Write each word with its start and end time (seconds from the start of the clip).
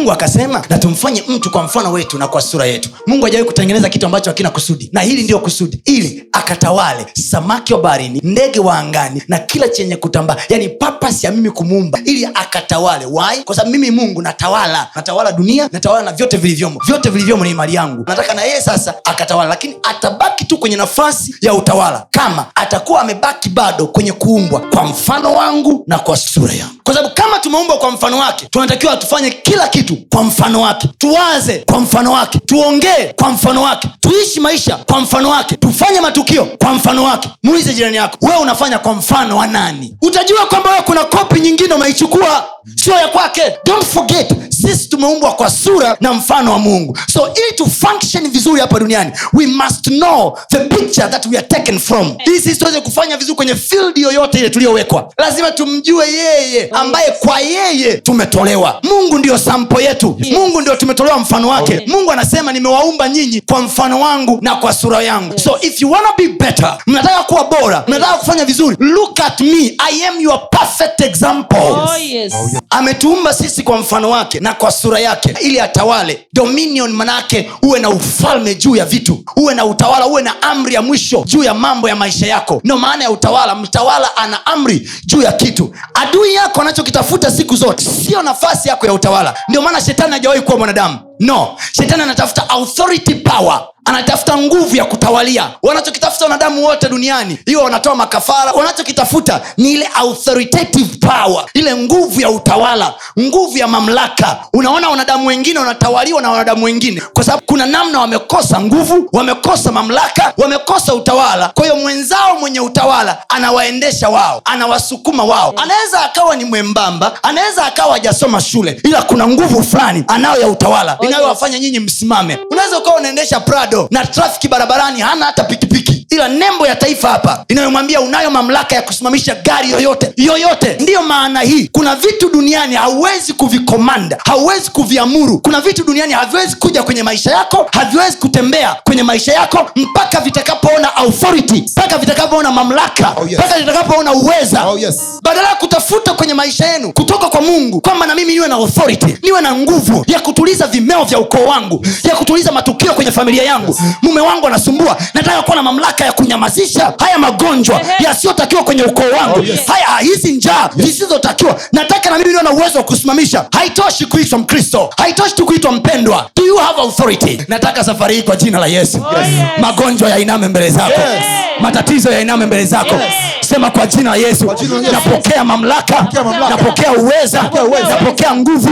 Mungu 0.00 0.12
akasema 0.12 0.62
na 0.70 0.78
tumfanye 0.78 1.24
mtu 1.28 1.50
kwa 1.50 1.62
mfano 1.62 1.92
wetu 1.92 2.18
na 2.18 2.28
kwa 2.28 2.40
sura 2.42 2.66
yetu. 2.66 2.88
Mungu 3.06 3.24
hajawahi 3.24 3.46
kutengeneza 3.46 3.88
kitu 3.88 4.06
ambacho 4.06 4.30
hakina 4.30 4.50
kusudi 4.50 4.90
na 4.92 5.00
hili 5.00 5.22
ndiyo 5.22 5.38
kusudi. 5.38 5.82
Ili 5.84 6.24
akatawale 6.32 7.06
samaki 7.30 7.74
wa 7.74 7.80
baharini 7.80 8.20
ndege 8.24 8.60
wa 8.60 8.78
angani 8.78 9.22
na 9.28 9.38
kila 9.38 9.68
chenye 9.68 9.96
kutambaa 9.96 10.36
yani 10.48 10.68
papas 10.68 11.24
ya 11.24 11.30
mimi 11.30 11.50
kumuumba 11.50 11.98
ili 12.04 12.24
akatawale. 12.34 13.04
Wai 13.06 13.42
kwa 13.44 13.54
sababu 13.56 13.72
mimi 13.72 13.90
mungu 13.90 14.22
natawala 14.22 14.88
natawala 14.94 15.32
dunia 15.32 15.68
natawala 15.72 16.02
na 16.02 16.12
vyote 16.12 16.36
vilivyomo. 16.36 16.80
Vyote 16.86 17.10
vilivyomo 17.10 17.44
ni 17.44 17.54
mali 17.54 17.74
yangu. 17.74 18.04
Nataka 18.06 18.34
na 18.34 18.42
yeye 18.42 18.60
sasa 18.60 18.94
akatawala 19.04 19.48
lakini 19.48 19.74
atabaki 19.82 20.44
tu 20.44 20.58
kwenye 20.58 20.76
nafasi 20.76 21.34
ya 21.40 21.54
utawala. 21.54 22.06
Kama 22.10 22.46
atakuwa 22.54 23.00
amebaki 23.00 23.48
bado 23.48 23.86
kwenye 23.86 24.12
kuumbwa 24.12 24.60
kwa 24.60 24.84
mfano 24.84 25.32
wangu 25.34 25.84
na 25.86 25.98
kwa 25.98 26.16
sura 26.16 26.52
yangu. 26.54 26.74
Kwa 26.84 26.94
sababu 26.94 27.14
kama 27.14 27.38
tumeumbwa 27.38 27.76
kwa 27.78 27.90
mfano 27.90 28.18
wake 28.18 28.46
tunatakiwa 28.50 28.96
tufanye 28.96 29.30
kila 29.30 29.68
kitu 29.68 29.89
kwa 29.96 30.22
mfano 30.24 30.60
wake. 30.60 30.88
Tuwaze 30.98 31.58
kwa 31.58 31.80
mfano 31.80 32.12
wake. 32.12 32.38
Tuongee 32.46 33.12
kwa 33.16 33.28
mfano 33.30 33.62
wake. 33.62 33.88
Tuishi 34.00 34.40
maisha 34.40 34.76
kwa 34.76 35.00
mfano 35.00 35.30
wake. 35.30 35.56
Tufanye 35.56 36.00
matukio 36.00 36.44
kwa 36.44 36.74
mfano 36.74 37.04
wake. 37.04 37.28
Muulize 37.42 37.74
jirani 37.74 37.96
yako 37.96 38.18
wewe 38.26 38.36
unafanya 38.38 38.78
kwa 38.78 38.92
mfano 38.94 39.36
wa 39.36 39.46
nani? 39.46 39.96
Utajua 40.02 40.46
kwamba 40.46 40.70
wewe 40.70 40.82
kuna 40.82 41.04
kopi 41.04 41.40
nyingine 41.40 41.74
umeichukua. 41.74 42.44
Sio 42.84 42.94
ya 42.94 43.08
kwake. 43.08 43.42
Don't 43.64 43.84
forget 43.86 44.34
sisi 44.50 44.88
tumeumbwa 44.88 45.32
kwa 45.32 45.50
sura 45.50 45.96
na 46.00 46.12
mfano 46.12 46.52
wa 46.52 46.58
mungu. 46.58 46.98
So 47.12 47.28
ili 47.34 47.56
tu 47.56 47.66
function 47.70 48.30
vizuri 48.30 48.60
hapa 48.60 48.78
duniani 48.78 49.12
we 49.32 49.46
must 49.46 49.84
know 49.88 50.38
the 50.50 50.58
picture 50.58 51.08
that 51.08 51.26
we 51.26 51.38
are 51.38 51.46
taken 51.46 51.78
from. 51.78 52.16
Ili 52.26 52.40
sisi 52.40 52.58
tuweze 52.58 52.80
kufanya 52.80 53.16
vizuri 53.16 53.36
kwenye 53.36 53.54
field 53.54 53.98
yoyote 53.98 54.38
ile 54.38 54.50
tuliyowekwa 54.50 55.12
lazima 55.18 55.50
tumjue 55.50 56.06
yeye 56.12 56.68
ambaye 56.72 57.10
kwa 57.10 57.40
yeye 57.40 57.94
tumetolewa. 57.96 58.80
Mungu 58.82 59.18
ndio 59.18 59.38
sampo 59.38 59.79
yetu. 59.80 60.16
Yes. 60.18 60.32
mungu 60.38 60.60
ndio 60.60 60.76
tumetolewa 60.76 61.18
mfano 61.18 61.48
wake. 61.48 61.84
Mungu 61.86 62.12
anasema 62.12 62.52
nimewaumba 62.52 63.08
nyinyi 63.08 63.40
kwa 63.40 63.60
mfano 63.60 64.00
wangu 64.00 64.38
na 64.42 64.54
kwa 64.56 64.72
sura 64.72 65.02
yangu. 65.02 65.38
So 65.38 65.58
if 65.62 65.82
you 65.82 65.90
wanna 65.90 66.08
be 66.18 66.28
better 66.28 66.78
mnataka 66.86 67.22
kuwa 67.22 67.44
bora 67.44 67.84
mnataka 67.88 68.12
kufanya 68.14 68.44
vizuri 68.44 68.76
look 68.80 69.20
at 69.20 69.40
me. 69.40 69.74
I 69.78 70.06
am 70.08 70.20
your 70.20 70.40
perfect 70.50 71.00
example. 71.00 71.58
Oh, 71.58 71.96
yes. 71.96 72.32
ametuumba 72.70 73.34
sisi 73.34 73.62
kwa 73.62 73.78
mfano 73.78 74.10
wake 74.10 74.40
na 74.40 74.54
kwa 74.54 74.70
sura 74.72 74.98
yake 75.00 75.34
ili 75.40 75.60
atawale. 75.60 76.26
Dominion 76.32 76.92
manaake 76.92 77.50
uwe 77.62 77.78
na 77.80 77.90
ufalme 77.90 78.54
juu 78.54 78.76
ya 78.76 78.84
vitu 78.84 79.24
uwe 79.36 79.54
na 79.54 79.64
utawala 79.64 80.06
uwe 80.06 80.22
na 80.22 80.42
amri 80.42 80.74
ya 80.74 80.82
mwisho 80.82 81.22
juu 81.26 81.44
ya 81.44 81.54
mambo 81.54 81.88
ya 81.88 81.96
maisha 81.96 82.26
yako. 82.26 82.60
Ndo 82.64 82.78
maana 82.78 83.04
ya 83.04 83.10
utawala 83.10 83.54
mtawala 83.54 84.16
ana 84.16 84.46
amri 84.46 84.90
juu 85.06 85.22
ya 85.22 85.32
kitu. 85.32 85.74
Adui 85.94 86.34
yako 86.34 86.60
anachokitafuta 86.60 87.30
siku 87.30 87.56
zote 87.56 87.84
sio 87.84 88.22
nafasi 88.22 88.68
yako 88.68 88.86
ya 88.86 88.92
utawala. 88.92 89.34
Ndio 89.48 89.62
maana 89.70 89.84
shetani 89.84 90.12
hajawahi 90.12 90.40
kuwa 90.40 90.58
mwanadamu. 90.58 90.98
No. 91.20 91.56
Shetani 91.72 92.02
anatafuta 92.02 92.48
authority 92.50 93.14
power 93.14 93.68
anatafuta 93.84 94.36
nguvu 94.38 94.76
ya 94.76 94.84
kutawalia. 94.84 95.50
Wanachokitafuta 95.62 96.24
wanadamu 96.24 96.64
wote 96.64 96.88
duniani 96.88 97.38
hiwo 97.46 97.62
wanatoa 97.62 97.94
makafara 97.94 98.52
wanachokitafuta 98.52 99.40
ni 99.56 99.72
ile 99.72 99.88
authoritative 99.94 100.96
power 101.06 101.44
ile 101.54 101.76
nguvu 101.76 102.20
ya 102.20 102.30
utawala 102.30 102.94
nguvu 103.20 103.58
ya 103.58 103.66
mamlaka. 103.68 104.36
Unaona 104.52 104.88
wanadamu 104.88 105.26
wengine 105.28 105.58
wanatawaliwa 105.58 106.22
na 106.22 106.30
wanadamu 106.30 106.64
wengine 106.64 107.00
kwa 107.14 107.24
sababu 107.24 107.42
kuna 107.46 107.66
namna 107.66 108.00
wamekosa 108.00 108.60
nguvu 108.60 109.08
wamekosa 109.12 109.72
mamlaka 109.72 110.32
wamekosa 110.36 110.94
utawala. 110.94 111.48
Kwa 111.48 111.64
hiyo 111.64 111.76
mwenzao 111.76 112.36
mwenye 112.40 112.60
utawala 112.60 113.18
anawaendesha 113.28 114.08
wao 114.08 114.40
anawasukuma 114.44 115.24
wao. 115.24 115.54
Anaweza 115.56 116.00
akawa 116.04 116.36
ni 116.36 116.44
mwembamba 116.44 117.12
anaweza 117.22 117.64
akawa 117.64 117.92
hajasoma 117.92 118.40
shule 118.40 118.80
ila 118.84 119.02
kuna 119.02 119.26
nguvu 119.28 119.62
fulani 119.62 120.04
anayo 120.08 120.40
ya 120.40 120.48
utawala 120.48 120.98
inayowafanya 121.00 121.58
nyinyi 121.58 121.80
msimame. 121.80 122.38
Unaweza 122.50 122.78
ukawa 122.78 122.96
unaendesha 122.96 123.40
prado 123.70 123.88
na 123.90 124.06
trafiki 124.06 124.48
barabarani 124.48 125.00
hana 125.00 125.26
hata 125.26 125.44
pikipiki 125.44 126.06
ila 126.10 126.28
nembo 126.28 126.66
ya 126.66 126.76
taifa 126.76 127.08
hapa 127.08 127.44
inayomwambia 127.48 128.00
unayo 128.00 128.30
mamlaka 128.30 128.74
ya 128.76 128.82
kusimamisha 128.82 129.34
gari 129.34 129.70
yoyote 129.70 130.12
yoyote 130.16 130.76
ndiyo 130.80 131.02
maana 131.02 131.40
hii 131.40 131.68
kuna 131.72 131.96
vitu 131.96 132.28
duniani 132.28 132.74
hauwezi 132.76 133.32
kuvikomanda 133.32 134.18
hauwezi 134.24 134.70
kuviamuru 134.70 135.38
kuna 135.38 135.60
vitu 135.60 135.84
duniani 135.84 136.12
haviwezi 136.12 136.56
kuja 136.56 136.82
kwenye 136.82 137.02
maisha 137.02 137.30
yako 137.30 137.66
haviwezi 137.72 138.16
kutembea 138.16 138.76
kwenye 138.84 139.02
maisha 139.02 139.32
yako 139.32 139.70
mpaka 139.76 140.20
vitakapoona 140.20 140.96
authority 140.96 141.64
mpaka 141.72 141.98
vitakapoona 141.98 142.50
mamlaka 142.50 143.12
Oh, 143.16 143.26
yes. 143.28 143.38
mpaka 143.38 143.58
vitakapoona 143.58 144.12
uweza 144.12 144.64
Oh, 144.66 144.78
yes. 144.78 145.00
badala 145.22 145.48
ya 145.48 145.54
kutafuta 145.54 146.14
kwenye 146.14 146.34
maisha 146.34 146.66
yenu 146.66 146.92
kutoka 146.92 147.26
kwa 147.28 147.40
mungu 147.40 147.80
kwamba 147.80 148.06
na 148.06 148.14
mimi 148.14 148.32
niwe 148.32 148.48
na 148.48 148.54
authority 148.54 149.16
niwe 149.22 149.40
na 149.40 149.54
nguvu 149.54 150.04
ya 150.06 150.20
kutuliza 150.20 150.66
vimeo 150.66 151.04
vya 151.04 151.18
ukoo 151.18 151.44
wangu 151.44 151.86
ya 152.04 152.16
kutuliza 152.16 152.52
matukio 152.52 152.94
kwenye 152.94 153.12
familia 153.12 153.42
yangu 153.42 153.59
mume 154.02 154.20
wangu 154.20 154.46
anasumbua. 154.46 154.96
Nataka 155.14 155.42
kuwa 155.42 155.56
na 155.56 155.62
mamlaka 155.62 156.04
ya 156.04 156.12
kunyamazisha 156.12 156.92
haya 156.98 157.18
magonjwa 157.18 157.80
yasiyotakiwa 157.98 158.64
kwenye 158.64 158.82
ukoo 158.82 159.02
wangu. 159.20 159.38
Oh, 159.38 159.72
haya 159.72 159.98
hizi 160.00 160.32
njaa 160.32 160.70
zisizotakiwa. 160.76 161.60
Nataka 161.72 162.10
na 162.10 162.18
mimi 162.18 162.30
niwe 162.30 162.42
na 162.42 162.50
uwezo 162.50 162.78
wa 162.78 162.84
kusimamisha. 162.84 163.44
Haitoshi 163.52 164.06
kuitwa 164.06 164.38
mkristo. 164.38 164.90
Haitoshi 164.96 165.34
tu 165.34 165.46
kuitwa 165.46 165.72
mpendwa. 165.72 166.30
Do 166.36 166.46
you 166.46 166.56
have 166.56 166.80
authority? 166.80 167.40
Nataka 167.48 167.84
safari 167.84 168.14
hii 168.14 168.22
kwa 168.22 168.36
jina 168.36 168.58
la 168.58 168.66
yesu. 168.66 168.98
Oh, 168.98 169.18
yes. 169.18 169.28
magonjwa 169.60 170.10
yainame 170.10 170.48
mbele 170.48 170.70
zako. 170.70 171.00
Yes. 171.00 171.24
matatizo 171.60 172.10
yainame 172.12 172.46
mbele 172.46 172.64
zako. 172.66 172.94
Yes. 172.94 173.14
Sema 173.50 173.70
kwa 173.70 173.86
jina 173.86 174.10
la 174.10 174.16
yesu. 174.16 174.44
napokea 174.92 175.44
mamlaka 175.44 176.06
Napokea 176.50 176.92
uweza 176.92 177.42
Napokea 177.90 178.36
nguvu 178.36 178.68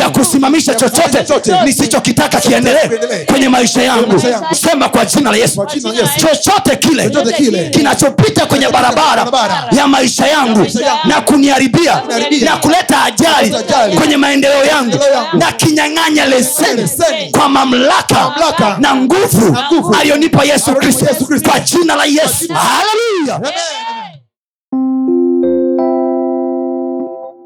ya 0.00 0.10
kusimamisha 0.10 0.74
chochote 0.74 1.52
nisichokitaka 1.64 2.40
kiendelee 2.40 2.88
kwenye 3.26 3.48
maisha 3.48 3.82
yangu. 3.82 4.22
sema 4.54 4.88
kwa 4.88 5.04
jina 5.04 5.30
la 5.30 5.36
yesu. 5.36 5.66
Chochote 6.16 6.76
kile 6.76 7.10
kinachopita 7.70 8.46
kwenye 8.46 8.68
barabara 8.68 9.26
ya 9.76 9.86
maisha 9.88 10.26
yangu 10.26 10.66
na 11.04 11.20
kuniharibia 11.20 12.02
na 12.44 12.56
kuleta 12.56 13.04
ajali 13.04 13.54
kwenye 13.98 14.16
maendeleo 14.16 14.64
yangu 14.64 14.98
na 15.32 15.52
kinyang'anya 15.52 16.26
leseni 16.26 16.88
kwa 17.30 17.48
mamlaka 17.48 18.32
na 18.78 18.94
nguvu 18.96 19.56
aliyonipa 20.00 20.44
yesu 20.44 20.74
kristo. 20.74 21.06
Yesu 21.12 21.26
Kristo. 21.26 21.50
kwa 21.50 21.60
jina 21.60 21.96
la 21.96 22.04
yesu. 22.04 22.48
haleluya 22.54 23.52